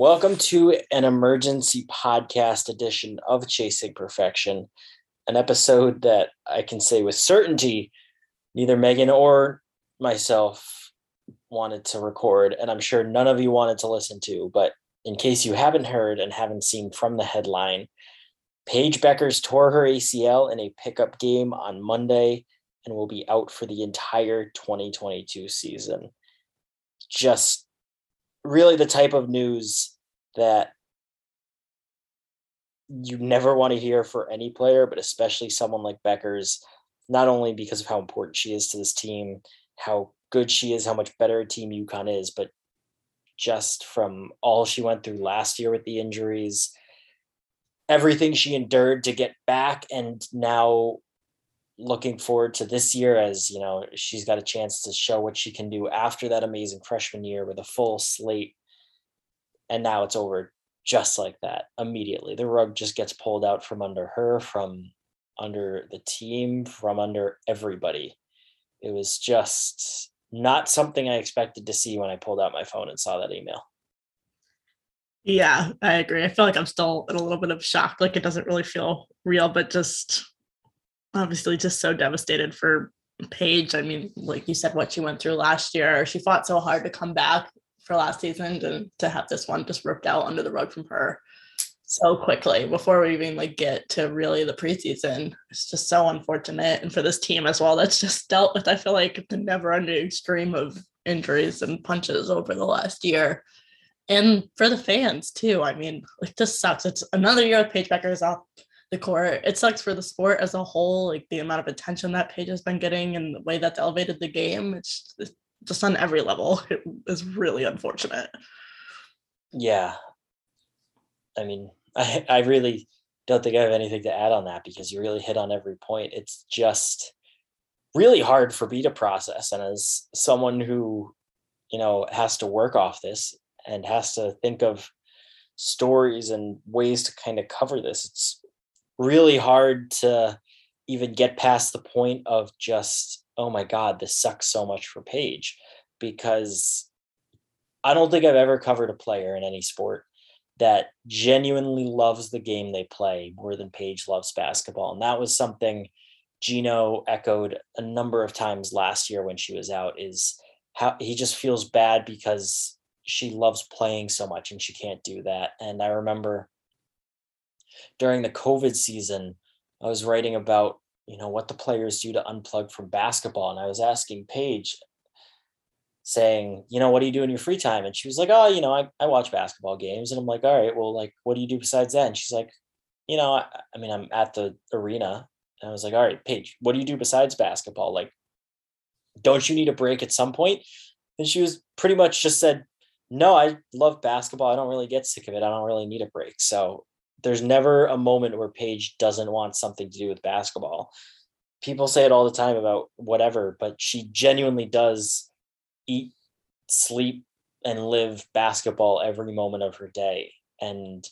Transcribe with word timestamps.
Welcome 0.00 0.36
to 0.36 0.80
an 0.90 1.04
emergency 1.04 1.84
podcast 1.84 2.70
edition 2.70 3.20
of 3.28 3.46
Chasing 3.46 3.92
Perfection, 3.92 4.70
an 5.28 5.36
episode 5.36 6.00
that 6.00 6.30
I 6.46 6.62
can 6.62 6.80
say 6.80 7.02
with 7.02 7.16
certainty 7.16 7.92
neither 8.54 8.78
Megan 8.78 9.10
or 9.10 9.60
myself 10.00 10.90
wanted 11.50 11.84
to 11.84 12.00
record, 12.00 12.56
and 12.58 12.70
I'm 12.70 12.80
sure 12.80 13.04
none 13.04 13.26
of 13.26 13.42
you 13.42 13.50
wanted 13.50 13.76
to 13.80 13.88
listen 13.88 14.20
to. 14.20 14.50
But 14.54 14.72
in 15.04 15.16
case 15.16 15.44
you 15.44 15.52
haven't 15.52 15.84
heard 15.84 16.18
and 16.18 16.32
haven't 16.32 16.64
seen 16.64 16.90
from 16.92 17.18
the 17.18 17.24
headline, 17.24 17.86
Paige 18.64 19.02
Bueckers 19.02 19.42
tore 19.42 19.70
her 19.70 19.82
ACL 19.82 20.50
in 20.50 20.60
a 20.60 20.72
pickup 20.82 21.18
game 21.18 21.52
on 21.52 21.84
Monday 21.84 22.46
and 22.86 22.94
will 22.94 23.06
be 23.06 23.26
out 23.28 23.50
for 23.50 23.66
the 23.66 23.82
entire 23.82 24.46
2022 24.46 25.46
season. 25.50 26.08
Just 27.10 27.66
really 28.44 28.76
the 28.76 28.86
type 28.86 29.12
of 29.12 29.28
news 29.28 29.94
that 30.36 30.72
you 32.88 33.18
never 33.18 33.54
want 33.54 33.72
to 33.72 33.78
hear 33.78 34.02
for 34.02 34.30
any 34.30 34.50
player, 34.50 34.86
but 34.86 34.98
especially 34.98 35.50
someone 35.50 35.82
like 35.82 36.02
Bueckers, 36.04 36.58
not 37.08 37.28
only 37.28 37.52
because 37.52 37.80
of 37.80 37.86
how 37.86 37.98
important 37.98 38.36
she 38.36 38.52
is 38.52 38.68
to 38.68 38.78
this 38.78 38.92
team, 38.92 39.40
how 39.78 40.12
good 40.30 40.50
she 40.50 40.72
is, 40.72 40.84
how 40.84 40.94
much 40.94 41.16
better 41.18 41.40
a 41.40 41.46
Team 41.46 41.70
UConn 41.70 42.20
is, 42.20 42.30
but 42.30 42.50
just 43.38 43.84
from 43.84 44.30
all 44.42 44.64
she 44.64 44.82
went 44.82 45.02
through 45.02 45.22
last 45.22 45.58
year 45.58 45.70
with 45.70 45.84
the 45.84 45.98
injuries, 45.98 46.72
everything 47.88 48.32
she 48.32 48.54
endured 48.54 49.04
to 49.04 49.12
get 49.12 49.34
back, 49.46 49.86
and 49.90 50.26
now 50.32 50.98
looking 51.80 52.18
forward 52.18 52.54
to 52.54 52.64
this 52.64 52.94
year 52.94 53.16
as 53.16 53.50
you 53.50 53.58
know 53.58 53.86
she's 53.94 54.24
got 54.24 54.38
a 54.38 54.42
chance 54.42 54.82
to 54.82 54.92
show 54.92 55.20
what 55.20 55.36
she 55.36 55.50
can 55.50 55.70
do 55.70 55.88
after 55.88 56.28
that 56.28 56.44
amazing 56.44 56.80
freshman 56.84 57.24
year 57.24 57.44
with 57.44 57.58
a 57.58 57.64
full 57.64 57.98
slate. 57.98 58.54
And 59.68 59.82
now 59.82 60.02
it's 60.04 60.16
over 60.16 60.52
just 60.84 61.18
like 61.18 61.36
that 61.42 61.66
immediately. 61.78 62.34
The 62.34 62.46
rug 62.46 62.74
just 62.74 62.96
gets 62.96 63.12
pulled 63.12 63.44
out 63.44 63.64
from 63.64 63.82
under 63.82 64.08
her 64.14 64.40
from 64.40 64.90
under 65.38 65.88
the 65.90 66.00
team 66.06 66.64
from 66.64 66.98
under 66.98 67.38
everybody. 67.48 68.16
It 68.82 68.92
was 68.92 69.18
just 69.18 70.10
not 70.32 70.68
something 70.68 71.08
i 71.08 71.16
expected 71.16 71.66
to 71.66 71.72
see 71.72 71.98
when 71.98 72.08
i 72.10 72.16
pulled 72.16 72.40
out 72.40 72.52
my 72.52 72.62
phone 72.62 72.88
and 72.88 73.00
saw 73.00 73.18
that 73.18 73.32
email. 73.32 73.62
Yeah 75.24 75.72
i 75.82 75.94
agree. 75.94 76.24
I 76.24 76.28
feel 76.28 76.44
like 76.44 76.56
i'm 76.56 76.66
still 76.66 77.06
in 77.10 77.16
a 77.16 77.22
little 77.22 77.40
bit 77.40 77.50
of 77.50 77.64
shock 77.64 77.96
like 78.00 78.16
it 78.16 78.22
doesn't 78.22 78.46
really 78.46 78.62
feel 78.62 79.06
real 79.24 79.48
but 79.48 79.70
just 79.70 80.24
obviously 81.14 81.56
just 81.56 81.80
so 81.80 81.92
devastated 81.92 82.54
for 82.54 82.92
Paige. 83.30 83.74
I 83.74 83.82
mean, 83.82 84.12
like 84.16 84.48
you 84.48 84.54
said, 84.54 84.74
what 84.74 84.92
she 84.92 85.00
went 85.00 85.20
through 85.20 85.34
last 85.34 85.74
year, 85.74 86.06
she 86.06 86.18
fought 86.18 86.46
so 86.46 86.60
hard 86.60 86.84
to 86.84 86.90
come 86.90 87.14
back 87.14 87.50
for 87.84 87.96
last 87.96 88.20
season 88.20 88.64
and 88.64 88.90
to 88.98 89.08
have 89.08 89.26
this 89.28 89.48
one 89.48 89.64
just 89.64 89.84
ripped 89.84 90.06
out 90.06 90.26
under 90.26 90.42
the 90.42 90.52
rug 90.52 90.72
from 90.72 90.86
her 90.88 91.20
so 91.90 92.16
quickly 92.16 92.68
before 92.68 93.00
we 93.00 93.12
even 93.12 93.34
like 93.34 93.56
get 93.56 93.88
to 93.88 94.04
really 94.12 94.44
the 94.44 94.52
preseason. 94.52 95.34
It's 95.50 95.68
just 95.68 95.88
so 95.88 96.08
unfortunate. 96.08 96.82
And 96.82 96.92
for 96.92 97.02
this 97.02 97.18
team 97.18 97.46
as 97.46 97.60
well, 97.60 97.74
that's 97.74 97.98
just 97.98 98.28
dealt 98.28 98.54
with, 98.54 98.68
I 98.68 98.76
feel 98.76 98.92
like 98.92 99.26
the 99.28 99.36
never 99.36 99.72
ending 99.72 100.10
stream 100.10 100.54
of 100.54 100.78
injuries 101.04 101.62
and 101.62 101.82
punches 101.82 102.30
over 102.30 102.54
the 102.54 102.64
last 102.64 103.04
year. 103.04 103.42
And 104.08 104.44
for 104.56 104.68
the 104.68 104.78
fans 104.78 105.32
too. 105.32 105.62
I 105.62 105.74
mean, 105.74 106.04
like 106.20 106.36
this 106.36 106.60
sucks. 106.60 106.86
It's 106.86 107.02
another 107.12 107.44
year 107.44 107.58
with 107.58 107.72
Paige 107.72 107.88
Bueckers 107.88 108.22
off 108.22 108.38
the 108.90 108.98
court. 108.98 109.40
It 109.44 109.56
sucks 109.56 109.80
for 109.80 109.94
the 109.94 110.02
sport 110.02 110.40
as 110.40 110.54
a 110.54 110.64
whole, 110.64 111.06
like 111.08 111.26
the 111.30 111.38
amount 111.38 111.60
of 111.60 111.68
attention 111.68 112.12
that 112.12 112.30
Paige 112.30 112.48
has 112.48 112.62
been 112.62 112.78
getting 112.78 113.16
and 113.16 113.34
the 113.34 113.40
way 113.40 113.58
that's 113.58 113.78
elevated 113.78 114.18
the 114.20 114.28
game. 114.28 114.74
It's, 114.74 115.14
it's 115.18 115.32
just 115.64 115.84
on 115.84 115.96
every 115.96 116.20
level. 116.20 116.60
It 116.70 116.82
is 117.06 117.24
really 117.24 117.64
unfortunate. 117.64 118.30
Yeah. 119.52 119.94
I 121.38 121.44
mean, 121.44 121.70
I, 121.96 122.24
I 122.28 122.38
really 122.40 122.88
don't 123.26 123.42
think 123.42 123.56
I 123.56 123.62
have 123.62 123.72
anything 123.72 124.02
to 124.04 124.14
add 124.14 124.32
on 124.32 124.46
that 124.46 124.64
because 124.64 124.90
you 124.90 125.00
really 125.00 125.20
hit 125.20 125.36
on 125.36 125.52
every 125.52 125.76
point. 125.76 126.12
It's 126.12 126.44
just 126.50 127.12
really 127.94 128.20
hard 128.20 128.52
for 128.52 128.68
me 128.68 128.82
to 128.82 128.90
process. 128.90 129.52
And 129.52 129.62
as 129.62 130.08
someone 130.14 130.60
who, 130.60 131.14
you 131.70 131.78
know, 131.78 132.06
has 132.10 132.38
to 132.38 132.46
work 132.46 132.74
off 132.74 133.00
this 133.02 133.36
and 133.66 133.84
has 133.86 134.14
to 134.14 134.36
think 134.42 134.62
of 134.62 134.88
stories 135.56 136.30
and 136.30 136.58
ways 136.66 137.04
to 137.04 137.14
kind 137.22 137.38
of 137.38 137.46
cover 137.48 137.80
this, 137.80 138.04
it's 138.04 138.39
really 139.00 139.38
hard 139.38 139.90
to 139.90 140.38
even 140.86 141.12
get 141.14 141.38
past 141.38 141.72
the 141.72 141.78
point 141.78 142.22
of 142.26 142.50
just 142.58 143.24
oh 143.38 143.48
my 143.48 143.64
god 143.64 143.98
this 143.98 144.16
sucks 144.16 144.46
so 144.46 144.66
much 144.66 144.88
for 144.88 145.02
Paige 145.02 145.56
because 145.98 146.90
I 147.82 147.94
don't 147.94 148.10
think 148.10 148.24
I've 148.24 148.34
ever 148.34 148.58
covered 148.58 148.90
a 148.90 148.94
player 148.94 149.34
in 149.36 149.42
any 149.42 149.62
sport 149.62 150.04
that 150.58 150.88
genuinely 151.06 151.86
loves 151.86 152.30
the 152.30 152.38
game 152.38 152.72
they 152.72 152.84
play 152.84 153.32
more 153.36 153.56
than 153.56 153.70
Paige 153.70 154.06
loves 154.06 154.32
basketball. 154.32 154.92
And 154.92 155.00
that 155.00 155.18
was 155.18 155.34
something 155.34 155.88
Gino 156.42 157.02
echoed 157.08 157.58
a 157.78 157.82
number 157.82 158.22
of 158.22 158.34
times 158.34 158.72
last 158.72 159.08
year 159.08 159.22
when 159.22 159.38
she 159.38 159.56
was 159.56 159.70
out 159.70 159.98
is 159.98 160.38
how 160.74 160.96
he 161.00 161.14
just 161.14 161.36
feels 161.36 161.70
bad 161.70 162.04
because 162.04 162.76
she 163.04 163.30
loves 163.30 163.66
playing 163.72 164.10
so 164.10 164.26
much 164.26 164.50
and 164.50 164.60
she 164.60 164.74
can't 164.74 165.02
do 165.02 165.22
that. 165.22 165.52
And 165.60 165.82
I 165.82 165.88
remember 165.88 166.48
during 167.98 168.22
the 168.22 168.30
COVID 168.30 168.74
season, 168.74 169.34
I 169.82 169.86
was 169.86 170.04
writing 170.04 170.34
about, 170.34 170.80
you 171.06 171.16
know, 171.16 171.28
what 171.28 171.48
the 171.48 171.54
players 171.54 172.00
do 172.00 172.12
to 172.12 172.22
unplug 172.22 172.70
from 172.70 172.88
basketball. 172.88 173.50
And 173.50 173.60
I 173.60 173.66
was 173.66 173.80
asking 173.80 174.26
Paige, 174.28 174.76
saying, 176.02 176.64
you 176.68 176.80
know, 176.80 176.90
what 176.90 177.00
do 177.00 177.06
you 177.06 177.12
do 177.12 177.22
in 177.22 177.30
your 177.30 177.38
free 177.38 177.56
time? 177.56 177.84
And 177.84 177.94
she 177.94 178.08
was 178.08 178.18
like, 178.18 178.30
oh, 178.32 178.48
you 178.48 178.60
know, 178.60 178.72
I, 178.72 178.88
I 178.98 179.06
watch 179.06 179.30
basketball 179.30 179.76
games. 179.76 180.10
And 180.10 180.18
I'm 180.18 180.26
like, 180.26 180.42
all 180.44 180.60
right, 180.60 180.74
well, 180.74 180.94
like, 180.94 181.14
what 181.24 181.34
do 181.34 181.40
you 181.40 181.46
do 181.46 181.58
besides 181.58 181.94
that? 181.94 182.06
And 182.06 182.16
she's 182.16 182.32
like, 182.32 182.50
you 183.06 183.16
know, 183.16 183.34
I, 183.34 183.46
I 183.74 183.78
mean, 183.78 183.90
I'm 183.90 184.08
at 184.12 184.34
the 184.34 184.56
arena. 184.72 185.28
And 185.60 185.68
I 185.68 185.72
was 185.72 185.84
like, 185.84 185.94
all 185.94 186.02
right, 186.02 186.24
Paige, 186.24 186.56
what 186.60 186.72
do 186.72 186.78
you 186.78 186.84
do 186.84 186.96
besides 186.96 187.34
basketball? 187.34 187.92
Like, 187.94 188.12
don't 189.20 189.48
you 189.48 189.54
need 189.54 189.68
a 189.68 189.72
break 189.72 190.02
at 190.02 190.12
some 190.12 190.32
point? 190.32 190.62
And 191.18 191.28
she 191.28 191.42
was 191.42 191.62
pretty 191.76 191.94
much 191.94 192.22
just 192.22 192.40
said, 192.40 192.64
no, 193.10 193.36
I 193.36 193.58
love 193.74 194.00
basketball. 194.00 194.52
I 194.52 194.56
don't 194.56 194.68
really 194.68 194.86
get 194.86 195.06
sick 195.06 195.28
of 195.28 195.34
it. 195.34 195.42
I 195.42 195.48
don't 195.48 195.66
really 195.66 195.86
need 195.86 196.02
a 196.02 196.06
break. 196.06 196.36
So 196.38 196.86
there's 197.22 197.42
never 197.42 197.86
a 197.86 197.96
moment 197.96 198.38
where 198.38 198.48
Paige 198.48 198.96
doesn't 198.98 199.30
want 199.30 199.56
something 199.56 199.90
to 199.90 199.98
do 199.98 200.08
with 200.08 200.22
basketball. 200.22 200.92
People 201.62 201.88
say 201.88 202.04
it 202.04 202.12
all 202.12 202.24
the 202.24 202.36
time 202.36 202.56
about 202.56 202.90
whatever, 202.96 203.56
but 203.60 203.80
she 203.80 204.08
genuinely 204.12 204.64
does 204.64 205.30
eat, 205.86 206.12
sleep, 206.68 207.24
and 207.64 207.86
live 207.86 208.24
basketball 208.32 209.02
every 209.04 209.32
moment 209.32 209.62
of 209.62 209.76
her 209.76 209.88
day. 209.88 210.32
And 210.60 211.06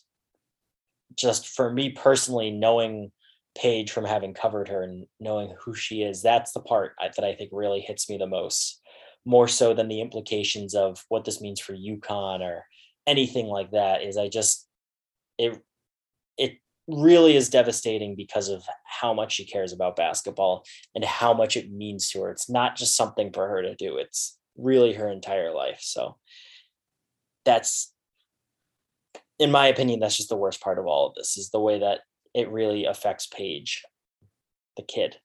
just 1.15 1.49
for 1.49 1.73
me 1.73 1.91
personally, 1.91 2.51
knowing 2.51 3.13
Paige 3.57 3.91
from 3.91 4.05
having 4.05 4.35
covered 4.35 4.69
her 4.69 4.83
and 4.83 5.07
knowing 5.21 5.55
who 5.61 5.75
she 5.75 6.03
is, 6.03 6.23
that's 6.23 6.53
the 6.53 6.61
part 6.61 6.95
that 7.01 7.25
I 7.25 7.35
think 7.35 7.51
really 7.53 7.81
hits 7.81 8.09
me 8.09 8.17
the 8.17 8.27
most, 8.27 8.81
more 9.25 9.49
so 9.49 9.75
than 9.75 9.89
the 9.89 10.01
implications 10.01 10.75
of 10.75 11.05
what 11.09 11.25
this 11.25 11.41
means 11.41 11.61
for 11.61 11.75
UConn 11.75 12.41
or 12.41 12.65
anything 13.07 13.47
like 13.47 13.73
that. 13.73 14.03
Is 14.03 14.17
I 14.17 14.29
just 14.29 14.67
it 15.39 15.61
it 16.39 16.59
really 16.87 17.37
is 17.37 17.51
devastating 17.51 18.17
because 18.17 18.49
of 18.49 18.65
how 18.85 19.13
much 19.13 19.33
she 19.33 19.45
cares 19.45 19.73
about 19.73 19.97
basketball 19.97 20.65
and 20.95 21.05
how 21.05 21.35
much 21.35 21.57
it 21.57 21.71
means 21.71 22.11
to 22.11 22.23
her. 22.23 22.31
It's 22.31 22.49
not 22.49 22.77
just 22.77 22.97
something 22.97 23.33
for 23.33 23.47
her 23.49 23.63
to 23.63 23.75
do, 23.75 23.99
it's 23.99 24.39
really 24.57 24.95
her 24.95 25.09
entire 25.09 25.55
life. 25.55 25.79
So 25.81 26.17
that's 27.45 27.93
in 29.39 29.51
my 29.51 29.69
opinion 29.69 30.01
that's 30.01 30.17
just 30.17 30.29
the 30.29 30.37
worst 30.37 30.61
part 30.61 30.79
of 30.79 30.87
all 30.87 31.07
of 31.07 31.15
this 31.15 31.39
is 31.39 31.51
the 31.51 31.61
way 31.61 31.79
that 31.79 32.01
it 32.35 32.51
really 32.51 32.85
affects 32.85 33.27
Paige 33.27 33.85
the 34.77 34.83
kid. 34.83 35.17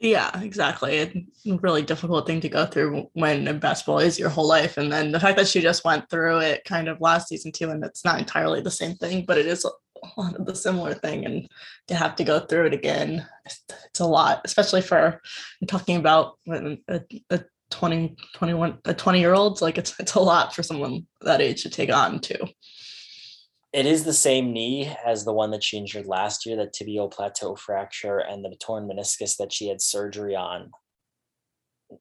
Yeah, 0.00 0.40
exactly. 0.40 0.96
It's 0.96 1.46
a 1.46 1.58
really 1.58 1.82
difficult 1.82 2.26
thing 2.26 2.40
to 2.40 2.48
go 2.48 2.64
through 2.64 3.08
when 3.12 3.58
basketball 3.58 3.98
is 3.98 4.18
your 4.18 4.30
whole 4.30 4.48
life. 4.48 4.78
And 4.78 4.90
then 4.90 5.12
the 5.12 5.20
fact 5.20 5.36
that 5.36 5.46
she 5.46 5.60
just 5.60 5.84
went 5.84 6.08
through 6.08 6.38
it 6.38 6.64
kind 6.64 6.88
of 6.88 7.02
last 7.02 7.28
season 7.28 7.52
too, 7.52 7.68
and 7.68 7.84
it's 7.84 8.02
not 8.02 8.18
entirely 8.18 8.62
the 8.62 8.70
same 8.70 8.96
thing, 8.96 9.26
but 9.26 9.36
it 9.36 9.44
is 9.44 9.62
a 9.66 9.70
lot 10.16 10.36
of 10.36 10.46
the 10.46 10.54
similar 10.54 10.94
thing. 10.94 11.26
And 11.26 11.46
to 11.88 11.94
have 11.94 12.16
to 12.16 12.24
go 12.24 12.40
through 12.40 12.68
it 12.68 12.72
again, 12.72 13.26
it's, 13.44 14.00
a 14.00 14.06
lot, 14.06 14.40
especially 14.46 14.80
for 14.80 15.20
talking 15.68 15.96
about 15.96 16.38
a, 16.48 16.78
a 17.28 17.44
20, 17.70 18.16
21, 18.34 18.78
a 18.86 18.94
20 18.94 19.20
year 19.20 19.34
old. 19.34 19.60
Like 19.60 19.76
it's, 19.76 19.94
it's 20.00 20.14
a 20.14 20.20
lot 20.20 20.54
for 20.54 20.62
someone 20.62 21.06
that 21.20 21.42
age 21.42 21.62
to 21.64 21.68
take 21.68 21.92
on 21.92 22.20
too 22.20 22.38
it 23.72 23.86
is 23.86 24.04
the 24.04 24.12
same 24.12 24.52
knee 24.52 24.92
as 25.06 25.24
the 25.24 25.32
one 25.32 25.52
that 25.52 25.62
she 25.62 25.78
injured 25.78 26.06
last 26.06 26.44
year, 26.44 26.56
the 26.56 26.66
tibial 26.66 27.10
plateau 27.10 27.54
fracture 27.54 28.18
and 28.18 28.44
the 28.44 28.56
torn 28.60 28.88
meniscus 28.88 29.36
that 29.36 29.52
she 29.52 29.68
had 29.68 29.80
surgery 29.80 30.34
on. 30.34 30.70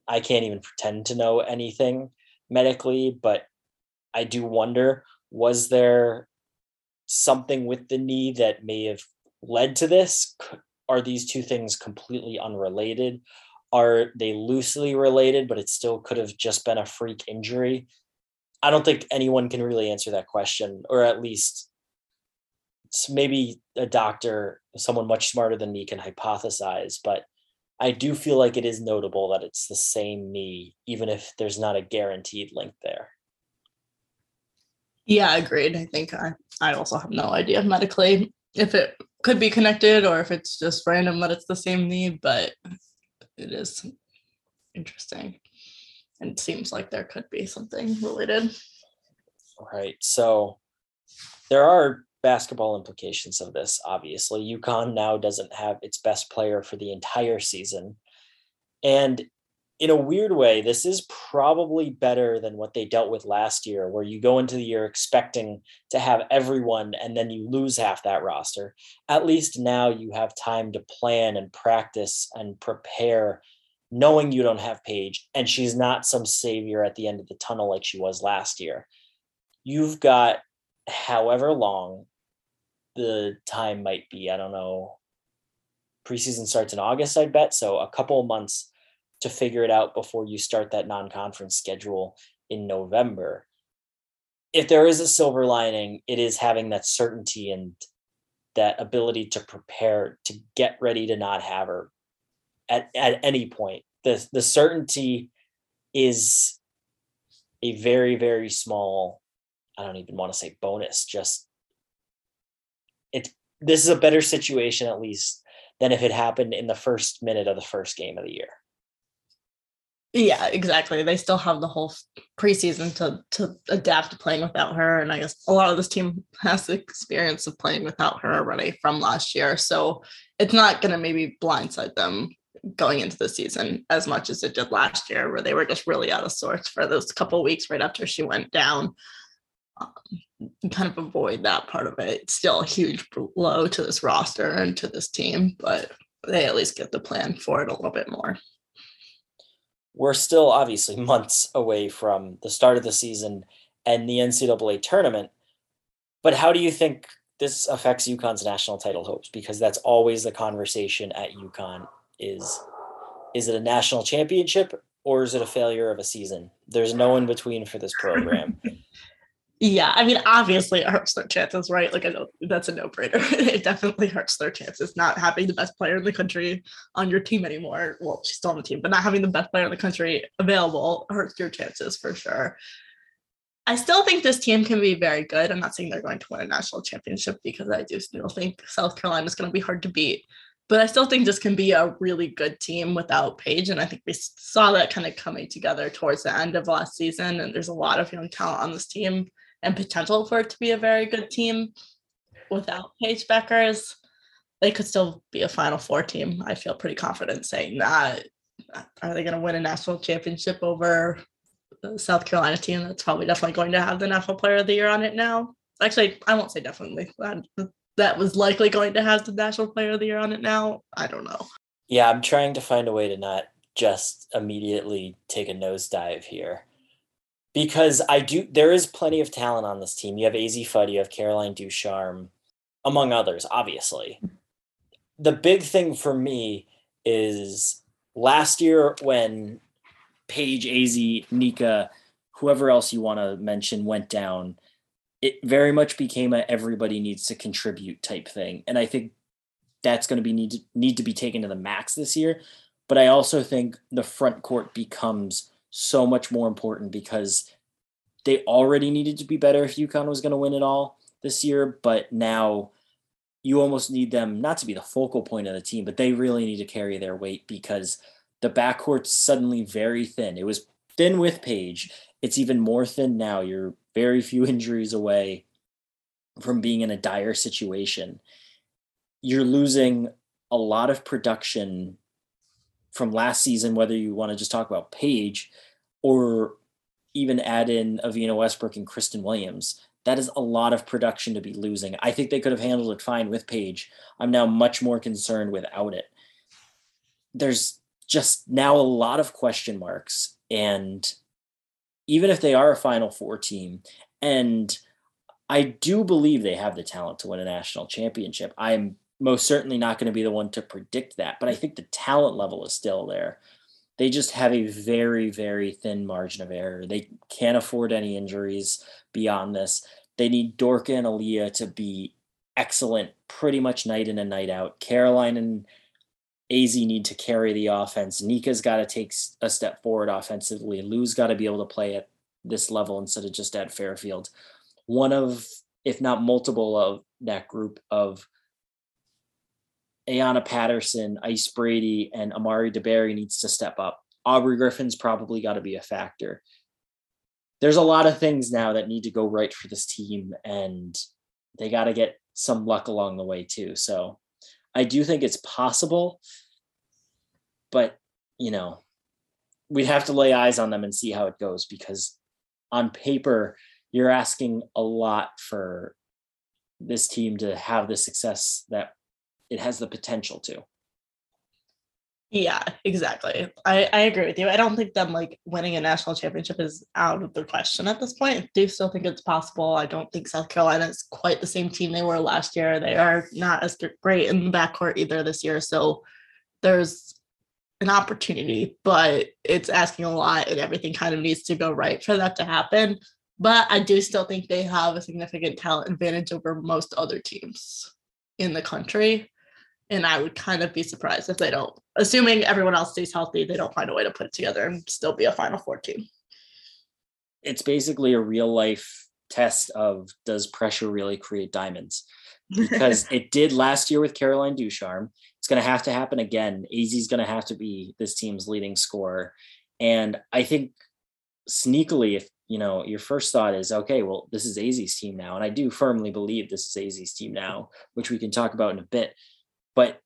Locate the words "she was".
77.83-78.21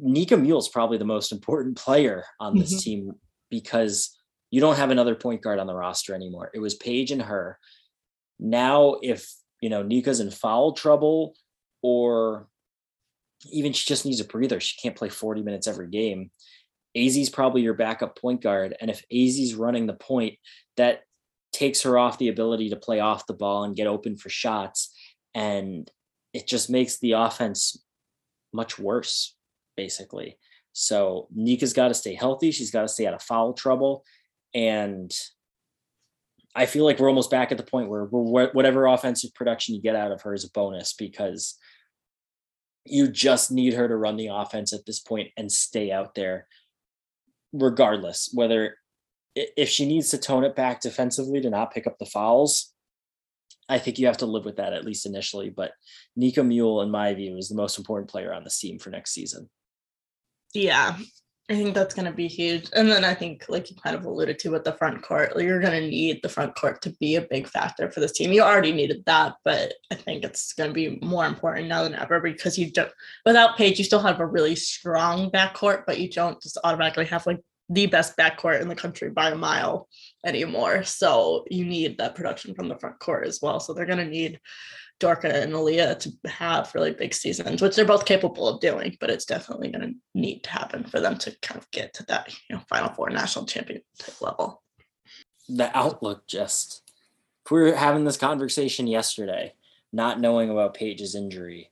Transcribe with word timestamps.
Nika 0.00 0.36
Mühl 0.36 0.58
is 0.58 0.68
probably 0.68 0.98
the 0.98 1.04
most 1.04 1.32
important 1.32 1.76
player 1.76 2.24
on 2.38 2.58
this 2.58 2.72
mm-hmm. 2.72 2.78
team 2.78 3.12
because 3.50 4.16
you 4.50 4.60
don't 4.60 4.76
have 4.76 4.90
another 4.90 5.14
point 5.14 5.42
guard 5.42 5.58
on 5.58 5.66
the 5.66 5.74
roster 5.74 6.14
anymore. 6.14 6.50
It 6.54 6.58
was 6.58 6.74
Paige 6.74 7.10
and 7.10 7.22
her. 7.22 7.58
Now, 8.38 8.96
if 9.02 9.30
you 9.60 9.68
know 9.68 9.82
Nika's 9.82 10.20
in 10.20 10.30
foul 10.30 10.72
trouble, 10.72 11.34
or 11.82 12.48
even 13.50 13.72
she 13.72 13.86
just 13.86 14.04
needs 14.04 14.20
a 14.20 14.24
breather, 14.24 14.60
she 14.60 14.80
can't 14.80 14.96
play 14.96 15.08
40 15.08 15.42
minutes 15.42 15.66
every 15.66 15.88
game. 15.88 16.30
Azzi's 16.96 17.30
probably 17.30 17.62
your 17.62 17.74
backup 17.74 18.18
point 18.18 18.42
guard. 18.42 18.76
And 18.80 18.90
if 18.90 19.04
Azzi's 19.12 19.54
running 19.54 19.86
the 19.86 19.94
point, 19.94 20.38
that 20.76 21.02
takes 21.52 21.82
her 21.82 21.98
off 21.98 22.18
the 22.18 22.28
ability 22.28 22.70
to 22.70 22.76
play 22.76 23.00
off 23.00 23.26
the 23.26 23.34
ball 23.34 23.64
and 23.64 23.76
get 23.76 23.86
open 23.86 24.16
for 24.16 24.28
shots. 24.28 24.94
And 25.34 25.90
it 26.32 26.46
just 26.46 26.70
makes 26.70 26.98
the 26.98 27.12
offense 27.12 27.82
much 28.52 28.78
worse, 28.78 29.36
basically. 29.80 30.36
So 30.72 31.26
Nika's 31.34 31.72
got 31.72 31.88
to 31.88 31.94
stay 31.94 32.14
healthy. 32.14 32.50
She's 32.50 32.70
got 32.70 32.82
to 32.82 32.88
stay 32.88 33.06
out 33.06 33.14
of 33.14 33.22
foul 33.22 33.54
trouble. 33.54 34.04
And 34.54 35.10
I 36.54 36.66
feel 36.66 36.84
like 36.84 36.98
we're 36.98 37.08
almost 37.08 37.30
back 37.30 37.50
at 37.50 37.56
the 37.56 37.64
point 37.64 37.88
where 37.88 38.04
whatever 38.04 38.86
offensive 38.86 39.32
production 39.34 39.74
you 39.74 39.80
get 39.80 39.96
out 39.96 40.12
of 40.12 40.20
her 40.22 40.34
is 40.34 40.44
a 40.44 40.50
bonus 40.50 40.92
because 40.92 41.56
you 42.84 43.08
just 43.08 43.50
need 43.50 43.72
her 43.72 43.88
to 43.88 43.96
run 43.96 44.16
the 44.16 44.28
offense 44.28 44.74
at 44.74 44.84
this 44.84 45.00
point 45.00 45.28
and 45.36 45.50
stay 45.50 45.90
out 45.90 46.14
there 46.14 46.46
regardless 47.52 48.30
whether 48.32 48.76
if 49.34 49.68
she 49.68 49.86
needs 49.86 50.10
to 50.10 50.18
tone 50.18 50.44
it 50.44 50.56
back 50.56 50.80
defensively 50.80 51.40
to 51.40 51.50
not 51.50 51.72
pick 51.72 51.86
up 51.86 51.96
the 51.98 52.06
fouls, 52.06 52.72
I 53.68 53.78
think 53.78 53.98
you 53.98 54.06
have 54.06 54.16
to 54.18 54.26
live 54.26 54.44
with 54.44 54.56
that 54.56 54.72
at 54.72 54.84
least 54.84 55.06
initially. 55.06 55.50
But 55.50 55.72
Nika 56.16 56.40
Mühl, 56.40 56.82
in 56.82 56.90
my 56.90 57.14
view, 57.14 57.36
is 57.36 57.48
the 57.48 57.54
most 57.54 57.78
important 57.78 58.10
player 58.10 58.34
on 58.34 58.42
the 58.42 58.50
team 58.50 58.78
for 58.80 58.90
next 58.90 59.12
season. 59.12 59.48
Yeah, 60.54 60.96
I 61.48 61.54
think 61.54 61.74
that's 61.74 61.94
going 61.94 62.06
to 62.06 62.12
be 62.12 62.28
huge. 62.28 62.68
And 62.74 62.88
then 62.88 63.04
I 63.04 63.14
think, 63.14 63.46
like 63.48 63.70
you 63.70 63.76
kind 63.76 63.96
of 63.96 64.04
alluded 64.04 64.38
to 64.40 64.50
with 64.50 64.64
the 64.64 64.72
front 64.72 65.02
court, 65.02 65.32
you're 65.36 65.60
going 65.60 65.80
to 65.80 65.88
need 65.88 66.20
the 66.22 66.28
front 66.28 66.54
court 66.54 66.82
to 66.82 66.90
be 67.00 67.16
a 67.16 67.22
big 67.22 67.48
factor 67.48 67.90
for 67.90 68.00
this 68.00 68.12
team. 68.12 68.32
You 68.32 68.42
already 68.42 68.72
needed 68.72 69.04
that, 69.06 69.34
but 69.44 69.74
I 69.90 69.96
think 69.96 70.24
it's 70.24 70.52
going 70.52 70.70
to 70.70 70.74
be 70.74 70.98
more 71.02 71.26
important 71.26 71.68
now 71.68 71.82
than 71.82 71.94
ever 71.94 72.20
because 72.20 72.58
you 72.58 72.70
don't, 72.70 72.90
without 73.26 73.56
Paige, 73.56 73.78
you 73.78 73.84
still 73.84 74.00
have 74.00 74.20
a 74.20 74.26
really 74.26 74.56
strong 74.56 75.30
backcourt, 75.30 75.84
but 75.86 75.98
you 75.98 76.08
don't 76.08 76.40
just 76.40 76.58
automatically 76.62 77.06
have 77.06 77.26
like 77.26 77.40
the 77.68 77.86
best 77.86 78.16
backcourt 78.16 78.60
in 78.60 78.68
the 78.68 78.74
country 78.74 79.10
by 79.10 79.30
a 79.30 79.36
mile 79.36 79.88
anymore. 80.26 80.82
So 80.82 81.44
you 81.50 81.64
need 81.64 81.98
that 81.98 82.16
production 82.16 82.54
from 82.54 82.68
the 82.68 82.78
front 82.78 82.98
court 82.98 83.26
as 83.26 83.40
well. 83.40 83.60
So 83.60 83.72
they're 83.72 83.86
going 83.86 83.98
to 83.98 84.04
need 84.04 84.40
Dorka 85.00 85.32
and 85.32 85.52
Aaliyah 85.52 85.98
to 86.00 86.30
have 86.30 86.74
really 86.74 86.92
big 86.92 87.14
seasons, 87.14 87.60
which 87.60 87.74
they're 87.74 87.84
both 87.84 88.04
capable 88.04 88.46
of 88.46 88.60
doing, 88.60 88.96
but 89.00 89.10
it's 89.10 89.24
definitely 89.24 89.70
going 89.70 89.80
to 89.80 89.94
need 90.14 90.44
to 90.44 90.50
happen 90.50 90.84
for 90.84 91.00
them 91.00 91.16
to 91.18 91.34
kind 91.42 91.58
of 91.58 91.70
get 91.70 91.94
to 91.94 92.06
that 92.06 92.32
you 92.48 92.54
know 92.54 92.62
Final 92.68 92.92
Four 92.92 93.10
national 93.10 93.46
champion 93.46 93.82
type 93.98 94.20
level. 94.20 94.62
The 95.48 95.76
outlook 95.76 96.26
just 96.28 96.82
if 97.44 97.50
we 97.50 97.60
were 97.60 97.74
having 97.74 98.04
this 98.04 98.16
conversation 98.16 98.86
yesterday, 98.86 99.54
not 99.92 100.20
knowing 100.20 100.50
about 100.50 100.74
Paige's 100.74 101.14
injury, 101.14 101.70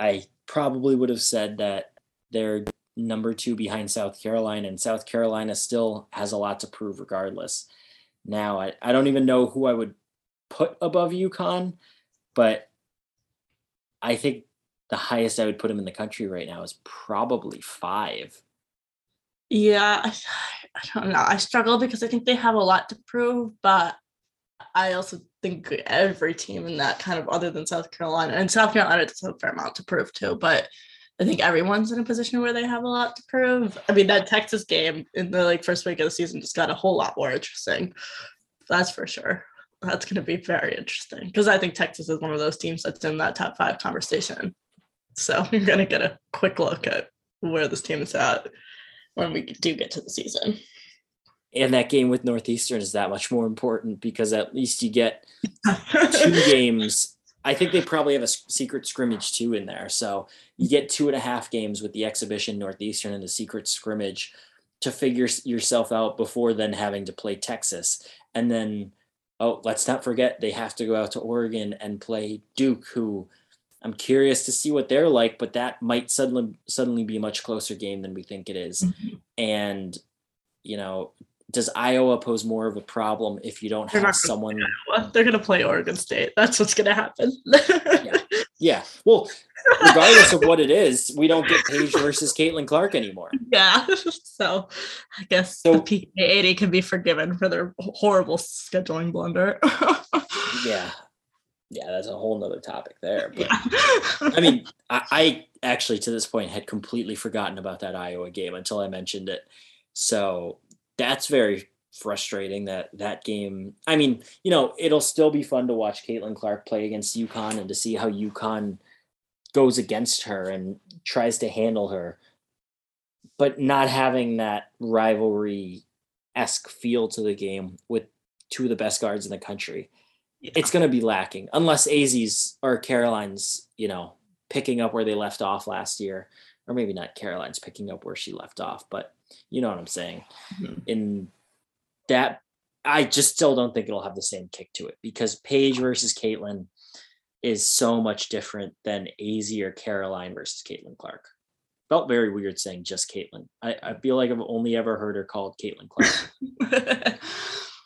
I 0.00 0.24
probably 0.46 0.96
would 0.96 1.10
have 1.10 1.22
said 1.22 1.58
that 1.58 1.92
they're 2.30 2.64
number 2.96 3.34
two 3.34 3.54
behind 3.54 3.90
South 3.90 4.20
Carolina, 4.20 4.68
and 4.68 4.80
South 4.80 5.06
Carolina 5.06 5.54
still 5.54 6.08
has 6.10 6.32
a 6.32 6.36
lot 6.36 6.60
to 6.60 6.66
prove 6.66 7.00
regardless. 7.00 7.66
Now, 8.24 8.58
I, 8.60 8.72
I 8.80 8.92
don't 8.92 9.06
even 9.06 9.26
know 9.26 9.46
who 9.46 9.66
I 9.66 9.72
would 9.72 9.94
put 10.48 10.76
above 10.80 11.12
UConn, 11.12 11.74
but 12.34 12.68
I 14.02 14.16
think 14.16 14.44
the 14.90 14.96
highest 14.96 15.40
I 15.40 15.46
would 15.46 15.58
put 15.58 15.70
him 15.70 15.78
in 15.78 15.84
the 15.84 15.92
country 15.92 16.26
right 16.26 16.46
now 16.46 16.62
is 16.62 16.78
probably 16.84 17.60
five. 17.60 18.40
Yeah, 19.50 20.02
I, 20.04 20.12
I 20.76 20.80
don't 20.92 21.10
know. 21.10 21.24
I 21.24 21.36
struggle 21.36 21.78
because 21.78 22.02
I 22.02 22.08
think 22.08 22.24
they 22.24 22.34
have 22.34 22.54
a 22.54 22.58
lot 22.58 22.88
to 22.88 22.98
prove, 23.06 23.52
but 23.62 23.96
I 24.74 24.94
also 24.94 25.20
think 25.42 25.70
every 25.86 26.34
team 26.34 26.66
in 26.66 26.76
that 26.78 26.98
kind 26.98 27.18
of 27.18 27.28
other 27.28 27.50
than 27.50 27.66
South 27.66 27.90
Carolina 27.90 28.34
and 28.34 28.50
South 28.50 28.72
Carolina 28.72 29.06
does 29.06 29.20
have 29.22 29.34
a 29.34 29.38
fair 29.38 29.50
amount 29.50 29.76
to 29.76 29.84
prove 29.84 30.12
too, 30.12 30.36
but 30.36 30.68
I 31.20 31.24
think 31.24 31.40
everyone's 31.40 31.92
in 31.92 32.00
a 32.00 32.04
position 32.04 32.40
where 32.40 32.52
they 32.52 32.66
have 32.66 32.82
a 32.82 32.88
lot 32.88 33.14
to 33.14 33.22
prove. 33.28 33.78
I 33.88 33.92
mean, 33.92 34.08
that 34.08 34.26
Texas 34.26 34.64
game 34.64 35.06
in 35.14 35.30
the 35.30 35.44
like 35.44 35.62
first 35.62 35.86
week 35.86 36.00
of 36.00 36.06
the 36.06 36.10
season 36.10 36.40
just 36.40 36.56
got 36.56 36.70
a 36.70 36.74
whole 36.74 36.96
lot 36.96 37.14
more 37.16 37.30
interesting. 37.30 37.94
That's 38.68 38.90
for 38.90 39.06
sure. 39.06 39.44
That's 39.84 40.04
going 40.04 40.16
to 40.16 40.22
be 40.22 40.36
very 40.36 40.76
interesting 40.76 41.26
because 41.26 41.48
I 41.48 41.58
think 41.58 41.74
Texas 41.74 42.08
is 42.08 42.20
one 42.20 42.32
of 42.32 42.38
those 42.38 42.56
teams 42.56 42.82
that's 42.82 43.04
in 43.04 43.18
that 43.18 43.36
top 43.36 43.56
five 43.56 43.78
conversation. 43.78 44.54
So 45.16 45.46
you're 45.52 45.64
going 45.64 45.78
to 45.78 45.86
get 45.86 46.02
a 46.02 46.18
quick 46.32 46.58
look 46.58 46.86
at 46.86 47.10
where 47.40 47.68
this 47.68 47.82
team 47.82 48.02
is 48.02 48.14
at 48.14 48.48
when 49.14 49.32
we 49.32 49.42
do 49.42 49.74
get 49.74 49.90
to 49.92 50.00
the 50.00 50.10
season. 50.10 50.58
And 51.54 51.72
that 51.72 51.88
game 51.88 52.08
with 52.08 52.24
Northeastern 52.24 52.80
is 52.80 52.92
that 52.92 53.10
much 53.10 53.30
more 53.30 53.46
important 53.46 54.00
because 54.00 54.32
at 54.32 54.54
least 54.54 54.82
you 54.82 54.90
get 54.90 55.24
two 56.12 56.32
games 56.46 57.14
I 57.44 57.54
think 57.54 57.72
they 57.72 57.82
probably 57.82 58.14
have 58.14 58.22
a 58.22 58.28
secret 58.28 58.86
scrimmage 58.86 59.32
too 59.32 59.52
in 59.52 59.66
there. 59.66 59.88
So 59.90 60.28
you 60.56 60.68
get 60.68 60.88
two 60.88 61.08
and 61.08 61.16
a 61.16 61.20
half 61.20 61.50
games 61.50 61.82
with 61.82 61.92
the 61.92 62.04
exhibition 62.04 62.58
Northeastern 62.58 63.12
and 63.12 63.22
the 63.22 63.28
secret 63.28 63.68
scrimmage 63.68 64.32
to 64.80 64.90
figure 64.90 65.28
yourself 65.44 65.92
out 65.92 66.16
before 66.16 66.54
then 66.54 66.72
having 66.72 67.04
to 67.04 67.12
play 67.12 67.36
Texas. 67.36 68.06
And 68.34 68.50
then, 68.50 68.92
oh, 69.44 69.60
let's 69.64 69.86
not 69.86 70.02
forget 70.02 70.40
they 70.40 70.52
have 70.52 70.74
to 70.76 70.86
go 70.86 70.96
out 70.96 71.12
to 71.12 71.20
Oregon 71.20 71.74
and 71.74 72.00
play 72.00 72.40
Duke, 72.56 72.86
who 72.94 73.28
I'm 73.82 73.92
curious 73.92 74.46
to 74.46 74.52
see 74.52 74.70
what 74.70 74.88
they're 74.88 75.08
like, 75.08 75.38
but 75.38 75.52
that 75.52 75.82
might 75.82 76.10
suddenly 76.10 76.58
suddenly 76.66 77.04
be 77.04 77.16
a 77.16 77.20
much 77.20 77.42
closer 77.42 77.74
game 77.74 78.00
than 78.00 78.14
we 78.14 78.22
think 78.22 78.48
it 78.48 78.56
is. 78.56 78.82
Mm-hmm. 78.82 79.16
And 79.36 79.98
you 80.62 80.78
know, 80.78 81.12
does 81.50 81.68
Iowa 81.76 82.18
pose 82.18 82.44
more 82.44 82.66
of 82.66 82.76
a 82.78 82.80
problem 82.80 83.38
if 83.44 83.62
you 83.62 83.68
don't 83.68 83.90
They're 83.92 84.00
have 84.00 84.08
not 84.08 84.14
gonna 84.14 84.14
someone? 84.14 84.60
They're 85.12 85.24
gonna 85.24 85.38
play 85.38 85.62
Oregon 85.62 85.96
State. 85.96 86.32
That's 86.36 86.58
what's 86.58 86.74
gonna 86.74 86.94
happen. 86.94 87.32
Yeah. 88.04 88.18
Well, 89.04 89.28
regardless 89.82 90.32
of 90.32 90.44
what 90.44 90.60
it 90.60 90.70
is, 90.70 91.14
we 91.16 91.26
don't 91.28 91.46
get 91.48 91.64
Paige 91.66 91.92
versus 91.92 92.32
Caitlin 92.32 92.66
Clark 92.66 92.94
anymore. 92.94 93.30
yeah. 93.52 93.86
So 94.36 94.68
I 95.18 95.24
guess 95.24 95.60
So- 95.60 95.74
the 95.74 95.80
PK 95.80 96.08
80 96.18 96.54
can 96.56 96.70
be 96.70 96.80
forgiven 96.80 97.34
for 97.34 97.48
their 97.48 97.74
horrible 97.78 98.36
scheduling 98.38 99.12
blunder. 99.12 99.60
Yeah. 100.66 100.90
Yeah, 101.70 101.90
that's 101.90 102.06
a 102.06 102.16
whole 102.16 102.38
nother 102.38 102.60
topic 102.60 102.96
there. 103.02 103.30
But 103.36 103.48
Yeah. 103.50 104.30
I 104.36 104.40
mean, 104.40 104.64
I, 104.90 105.02
I 105.10 105.46
actually 105.62 105.98
to 106.00 106.10
this 106.10 106.26
point 106.26 106.50
had 106.50 106.66
completely 106.66 107.14
forgotten 107.16 107.58
about 107.58 107.80
that 107.80 107.96
Iowa 107.96 108.30
game 108.30 108.54
until 108.54 108.78
I 108.78 108.88
mentioned 108.88 109.28
it. 109.28 109.40
So 109.92 110.58
that's 110.96 111.26
very 111.26 111.68
frustrating 111.94 112.66
that 112.66 112.90
that 112.94 113.24
game. 113.24 113.74
I 113.86 113.96
mean, 113.96 114.22
you 114.42 114.50
know, 114.50 114.74
it'll 114.78 115.00
still 115.00 115.30
be 115.30 115.42
fun 115.42 115.68
to 115.68 115.74
watch 115.74 116.06
Caitlin 116.06 116.36
Clark 116.36 116.66
play 116.66 116.86
against 116.86 117.16
UConn 117.16 117.58
and 117.58 117.68
to 117.68 117.74
see 117.74 117.94
how 117.94 118.10
UConn 118.10 118.78
goes 119.52 119.78
against 119.78 120.22
her 120.22 120.48
and 120.50 120.80
tries 121.04 121.38
to 121.38 121.48
handle 121.48 121.88
her. 121.88 122.18
But 123.38 123.58
not 123.58 123.88
having 123.88 124.36
that 124.36 124.70
rivalry 124.78 125.82
esque 126.36 126.68
feel 126.68 127.08
to 127.08 127.22
the 127.22 127.34
game 127.34 127.78
with 127.88 128.04
two 128.50 128.64
of 128.64 128.68
the 128.68 128.76
best 128.76 129.00
guards 129.00 129.26
in 129.26 129.30
the 129.30 129.38
country 129.38 129.88
it's 130.44 130.70
going 130.70 130.82
to 130.82 130.88
be 130.88 131.00
lacking 131.00 131.48
unless 131.52 131.88
Azzi's 131.88 132.58
or 132.62 132.76
Caroline's, 132.76 133.66
you 133.76 133.88
know, 133.88 134.14
picking 134.50 134.80
up 134.80 134.92
where 134.92 135.04
they 135.04 135.14
left 135.14 135.40
off 135.40 135.66
last 135.66 136.00
year, 136.00 136.28
or 136.66 136.74
maybe 136.74 136.92
not 136.92 137.14
Caroline's 137.14 137.58
picking 137.58 137.90
up 137.90 138.04
where 138.04 138.16
she 138.16 138.32
left 138.32 138.60
off, 138.60 138.84
but 138.90 139.14
you 139.50 139.60
know 139.60 139.70
what 139.70 139.78
I'm 139.78 139.86
saying. 139.86 140.24
Mhm. 140.60 140.82
In 140.86 141.32
that, 142.08 142.40
I 142.84 143.04
just 143.04 143.34
still 143.34 143.56
don't 143.56 143.72
think 143.72 143.88
it'll 143.88 144.02
have 144.02 144.14
the 144.14 144.22
same 144.22 144.48
kick 144.52 144.70
to 144.74 144.86
it 144.86 144.98
because 145.02 145.40
Paige 145.40 145.78
versus 145.78 146.14
Caitlin 146.14 146.66
is 147.42 147.68
so 147.68 148.00
much 148.00 148.28
different 148.28 148.74
than 148.84 149.08
Azzi 149.20 149.62
or 149.62 149.70
Caroline 149.70 150.34
versus 150.34 150.62
Caitlin 150.68 150.96
Clark. 150.98 151.24
Felt 151.88 152.08
very 152.08 152.30
weird 152.30 152.58
saying 152.58 152.84
just 152.84 153.10
Caitlin. 153.10 153.46
I, 153.62 153.76
I 153.82 153.94
feel 153.94 154.16
like 154.16 154.30
I've 154.30 154.40
only 154.40 154.76
ever 154.76 154.98
heard 154.98 155.16
her 155.16 155.24
called 155.24 155.58
Caitlin 155.62 155.88
Clark. 155.88 157.18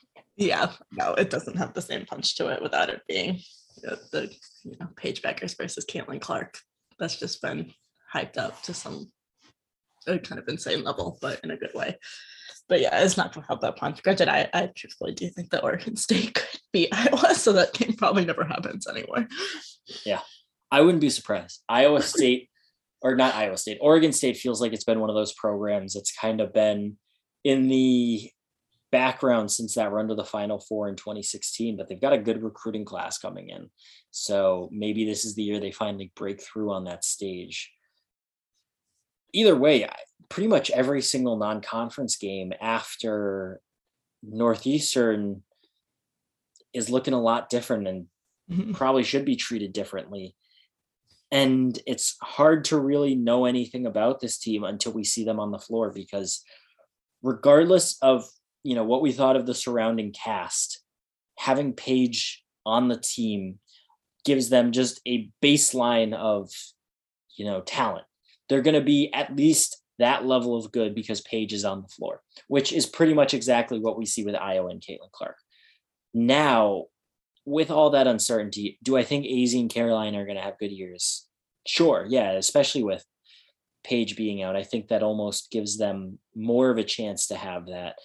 yeah, 0.37 0.73
no, 0.93 1.15
it 1.15 1.31
doesn't 1.31 1.59
have 1.59 1.75
the 1.75 1.83
same 1.83 2.07
punch 2.07 2.37
to 2.37 2.49
it 2.49 2.63
without 2.63 2.91
it 2.91 3.03
being 3.09 3.41
the, 3.83 3.99
the 4.13 4.35
you 4.65 4.77
know 4.81 4.89
Paige 4.97 5.23
Bueckers 5.23 5.57
versus 5.57 5.85
Caitlin 5.85 6.21
Clark. 6.21 6.59
That's 6.99 7.19
just 7.19 7.43
been 7.43 7.73
hyped 8.15 8.39
up 8.39 8.63
to 8.63 8.75
some 8.75 9.11
a 10.07 10.19
kind 10.19 10.41
of 10.41 10.49
insane 10.49 10.83
level, 10.85 11.19
but 11.21 11.41
in 11.45 11.51
a 11.51 11.57
good 11.57 11.75
way. 11.75 11.97
But 12.69 12.81
yeah, 12.81 13.03
it's 13.03 13.17
not 13.17 13.33
gonna 13.33 13.47
help 13.47 13.61
that 13.63 13.77
punch. 13.77 14.03
Granted, 14.03 14.29
I, 14.29 14.49
I 14.53 14.71
truthfully 14.75 15.13
do 15.13 15.29
think 15.31 15.51
that 15.51 15.65
Oregon 15.65 15.97
State 16.07 16.35
could 16.35 16.61
beat 16.73 16.89
Iowa, 16.93 17.35
so 17.35 17.53
that 17.53 17.73
game 17.75 17.95
probably 17.95 18.25
never 18.25 18.45
happens 18.45 18.87
anyway. 18.87 19.27
Yeah, 20.05 20.21
I 20.71 20.81
wouldn't 20.81 21.01
be 21.01 21.11
surprised. 21.11 21.63
Iowa 21.69 22.03
State, 22.03 22.51
or 23.03 23.15
not 23.17 23.35
Iowa 23.35 23.57
State, 23.57 23.79
Oregon 23.81 24.13
State 24.13 24.37
feels 24.37 24.61
like 24.61 24.73
it's 24.73 24.85
been 24.85 25.01
one 25.01 25.11
of 25.11 25.17
those 25.17 25.35
programs 25.35 25.95
that's 25.95 26.13
kind 26.13 26.41
of 26.41 26.53
been 26.53 26.97
in 27.45 27.69
the 27.69 28.31
background 28.91 29.51
since 29.51 29.75
that 29.75 29.93
run 29.93 30.09
to 30.09 30.15
the 30.15 30.25
Final 30.25 30.59
Four 30.59 30.89
in 30.89 30.97
2016, 30.97 31.77
but 31.77 31.89
they've 31.89 32.01
got 32.01 32.13
a 32.13 32.19
good 32.19 32.43
recruiting 32.43 32.85
class 32.85 33.19
coming 33.19 33.51
in. 33.51 33.69
So 34.11 34.69
maybe 34.73 35.05
this 35.05 35.25
is 35.25 35.35
the 35.35 35.43
year 35.43 35.61
they 35.61 35.71
finally 35.73 36.11
break 36.17 36.43
through 36.43 36.73
on 36.73 36.85
that 36.85 37.05
stage. 37.05 37.71
Either 39.33 39.57
way, 39.57 39.85
I- 39.85 39.95
pretty 40.29 40.49
much 40.49 40.71
every 40.71 41.03
single 41.03 41.37
non 41.37 41.61
conference 41.61 42.17
game 42.17 42.53
after 42.61 43.61
Northeastern 44.23 45.43
is 46.73 46.91
looking 46.91 47.15
a 47.15 47.21
lot 47.21 47.49
different 47.51 47.87
and 47.89 48.07
Mhm. 48.51 48.75
probably 48.75 49.03
should 49.03 49.25
be 49.25 49.37
treated 49.37 49.73
differently. 49.73 50.35
And 51.31 51.79
it's 51.87 52.17
hard 52.23 52.65
to 52.67 52.81
really 52.81 53.15
know 53.15 53.45
anything 53.45 53.87
about 53.87 54.21
this 54.21 54.39
team 54.39 54.65
until 54.65 54.93
we 54.93 55.05
see 55.05 55.25
them 55.25 55.39
on 55.39 55.51
the 55.51 55.59
floor 55.59 55.91
because 55.91 56.43
regardless 57.23 57.99
of, 58.01 58.27
you 58.63 58.75
know, 58.75 58.85
what 58.85 59.03
we 59.03 59.13
thought 59.13 59.37
of 59.37 59.47
the 59.47 59.55
surrounding 59.55 60.13
cast, 60.13 60.83
having 61.39 61.75
Paige 61.75 62.45
on 62.65 62.89
the 62.89 62.99
team 62.99 63.61
gives 64.25 64.49
them 64.49 64.73
just 64.73 65.01
a 65.07 65.31
baseline 65.43 66.15
of, 66.15 66.51
you 67.37 67.45
know, 67.45 67.61
talent. 67.61 68.07
They're 68.49 68.63
going 68.63 68.75
to 68.75 68.81
be 68.81 69.13
at 69.13 69.37
least 69.37 69.83
that 69.99 70.25
level 70.27 70.57
of 70.57 70.73
good 70.73 70.95
because 70.95 71.21
Paige 71.21 71.53
is 71.53 71.65
on 71.65 71.83
the 71.83 71.89
floor, 71.89 72.23
which 72.47 72.73
is 72.73 72.87
pretty 72.87 73.15
much 73.15 73.35
exactly 73.35 73.79
what 73.79 73.99
we 73.99 74.07
see 74.07 74.25
with 74.25 74.35
Io 74.35 74.69
and 74.69 74.81
Caitlin 74.81 75.11
Clark. 75.13 75.37
Now, 76.15 76.85
with 77.45 77.71
all 77.71 77.91
that 77.91 78.07
uncertainty, 78.07 78.79
do 78.83 78.97
I 78.97 79.05
think 79.05 79.25
Azzi 79.25 79.61
and 79.61 79.71
Caroline 79.71 80.15
are 80.15 80.25
going 80.25 80.37
to 80.37 80.43
have 80.43 80.59
good 80.59 80.73
years? 80.73 81.27
Sure, 81.67 82.07
yeah, 82.09 82.33
especially 82.33 82.83
with 82.83 83.05
Paige 83.85 84.17
being 84.17 84.43
out. 84.43 84.57
I 84.57 84.63
think 84.63 84.89
that 84.89 85.03
almost 85.03 85.51
gives 85.51 85.79
them 85.79 86.19
more 86.35 86.71
of 86.71 86.79
a 86.79 86.85
chance 86.85 87.27
to 87.29 87.37
have 87.37 87.67
that. 87.67 87.97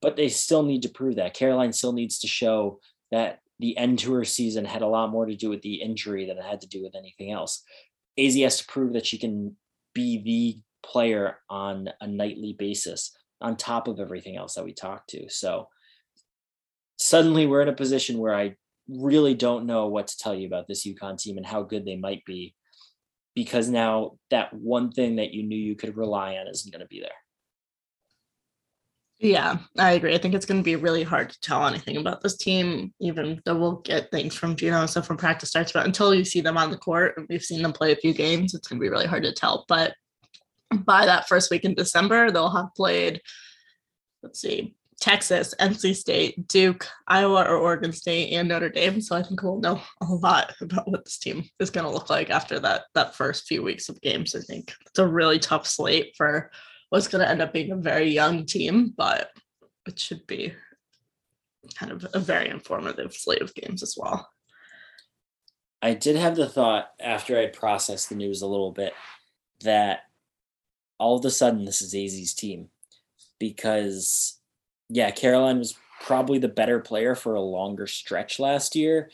But 0.00 0.16
they 0.16 0.28
still 0.28 0.62
need 0.62 0.82
to 0.82 0.88
prove 0.88 1.16
that. 1.16 1.34
Caroline 1.34 1.72
still 1.72 1.92
needs 1.92 2.18
to 2.20 2.26
show 2.26 2.80
that 3.10 3.38
the 3.58 3.76
end 3.76 4.00
to 4.00 4.12
her 4.14 4.24
season 4.24 4.64
had 4.64 4.82
a 4.82 4.88
lot 4.88 5.10
more 5.10 5.26
to 5.26 5.36
do 5.36 5.48
with 5.48 5.62
the 5.62 5.76
injury 5.76 6.26
than 6.26 6.38
it 6.38 6.44
had 6.44 6.60
to 6.62 6.68
do 6.68 6.82
with 6.82 6.94
anything 6.96 7.30
else. 7.30 7.62
Azzi 8.18 8.42
has 8.42 8.58
to 8.58 8.66
prove 8.66 8.94
that 8.94 9.06
she 9.06 9.18
can 9.18 9.56
be 9.94 10.22
the 10.22 10.60
player 10.82 11.38
on 11.48 11.88
a 12.00 12.06
nightly 12.06 12.54
basis 12.58 13.16
on 13.40 13.56
top 13.56 13.88
of 13.88 14.00
everything 14.00 14.36
else 14.36 14.54
that 14.54 14.64
we 14.64 14.72
talked 14.72 15.10
to. 15.10 15.28
So 15.28 15.68
suddenly 16.96 17.46
we're 17.46 17.62
in 17.62 17.68
a 17.68 17.74
position 17.74 18.18
where 18.18 18.34
I 18.34 18.56
really 18.88 19.34
don't 19.34 19.66
know 19.66 19.86
what 19.86 20.08
to 20.08 20.18
tell 20.18 20.34
you 20.34 20.46
about 20.46 20.68
this 20.68 20.86
UConn 20.86 21.18
team 21.18 21.36
and 21.36 21.46
how 21.46 21.62
good 21.62 21.84
they 21.84 21.96
might 21.96 22.24
be 22.24 22.54
because 23.34 23.68
now 23.68 24.12
that 24.30 24.52
one 24.52 24.90
thing 24.92 25.16
that 25.16 25.32
you 25.32 25.42
knew 25.42 25.56
you 25.56 25.74
could 25.74 25.96
rely 25.96 26.36
on 26.36 26.48
isn't 26.48 26.72
going 26.72 26.80
to 26.80 26.88
be 26.88 27.00
there. 27.00 27.10
Yeah, 29.18 29.58
I 29.78 29.92
agree. 29.92 30.14
I 30.14 30.18
think 30.18 30.34
it's 30.34 30.46
going 30.46 30.60
to 30.60 30.64
be 30.64 30.74
really 30.74 31.04
hard 31.04 31.30
to 31.30 31.40
tell 31.40 31.64
anything 31.64 31.96
about 31.96 32.22
this 32.22 32.36
team, 32.36 32.92
even 33.00 33.40
though 33.44 33.56
we'll 33.56 33.76
get 33.82 34.10
things 34.10 34.34
from 34.34 34.56
Gino 34.56 34.80
and 34.80 34.90
stuff 34.90 35.06
from 35.06 35.16
practice 35.16 35.50
starts. 35.50 35.70
But 35.70 35.86
until 35.86 36.12
you 36.12 36.24
see 36.24 36.40
them 36.40 36.58
on 36.58 36.72
the 36.72 36.76
court 36.76 37.14
and 37.16 37.26
we've 37.28 37.42
seen 37.42 37.62
them 37.62 37.72
play 37.72 37.92
a 37.92 37.96
few 37.96 38.12
games, 38.12 38.52
it's 38.52 38.66
going 38.66 38.80
to 38.80 38.84
be 38.84 38.90
really 38.90 39.06
hard 39.06 39.22
to 39.22 39.32
tell. 39.32 39.64
But 39.68 39.94
by 40.78 41.06
that 41.06 41.28
first 41.28 41.50
week 41.50 41.64
in 41.64 41.74
December, 41.74 42.30
they'll 42.30 42.50
have 42.50 42.74
played, 42.74 43.20
let's 44.22 44.40
see, 44.40 44.74
Texas, 45.00 45.52
NC 45.58 45.96
State, 45.96 46.46
Duke, 46.46 46.86
Iowa, 47.08 47.42
or 47.42 47.56
Oregon 47.56 47.92
State, 47.92 48.32
and 48.34 48.48
Notre 48.48 48.68
Dame. 48.68 49.00
So 49.00 49.16
I 49.16 49.22
think 49.24 49.42
we'll 49.42 49.58
know 49.58 49.80
a 50.00 50.04
lot 50.06 50.54
about 50.60 50.88
what 50.88 51.04
this 51.04 51.18
team 51.18 51.44
is 51.58 51.70
going 51.70 51.84
to 51.84 51.92
look 51.92 52.08
like 52.08 52.30
after 52.30 52.60
that 52.60 52.84
that 52.94 53.16
first 53.16 53.48
few 53.48 53.62
weeks 53.62 53.88
of 53.88 54.00
games. 54.00 54.36
I 54.36 54.40
think 54.40 54.72
it's 54.86 55.00
a 55.00 55.06
really 55.06 55.40
tough 55.40 55.66
slate 55.66 56.14
for 56.16 56.52
what's 56.90 57.08
going 57.08 57.24
to 57.24 57.28
end 57.28 57.42
up 57.42 57.52
being 57.52 57.72
a 57.72 57.76
very 57.76 58.10
young 58.10 58.46
team, 58.46 58.94
but 58.96 59.30
it 59.86 59.98
should 59.98 60.24
be 60.28 60.54
kind 61.74 61.90
of 61.90 62.06
a 62.14 62.20
very 62.20 62.48
informative 62.48 63.12
slate 63.12 63.42
of 63.42 63.54
games 63.54 63.82
as 63.82 63.96
well. 63.98 64.28
I 65.80 65.94
did 65.94 66.14
have 66.14 66.36
the 66.36 66.48
thought 66.48 66.90
after 67.00 67.36
I'd 67.36 67.54
processed 67.54 68.08
the 68.08 68.14
news 68.14 68.42
a 68.42 68.46
little 68.46 68.70
bit 68.70 68.92
that 69.62 70.02
all 71.02 71.18
of 71.18 71.24
a 71.24 71.30
sudden 71.30 71.64
this 71.64 71.82
is 71.82 71.94
Azzi's 71.94 72.32
team 72.32 72.68
because 73.40 74.38
yeah, 74.88 75.10
Caroline 75.10 75.58
was 75.58 75.74
probably 76.00 76.38
the 76.38 76.48
better 76.48 76.78
player 76.78 77.16
for 77.16 77.34
a 77.34 77.40
longer 77.40 77.88
stretch 77.88 78.38
last 78.38 78.76
year 78.76 79.10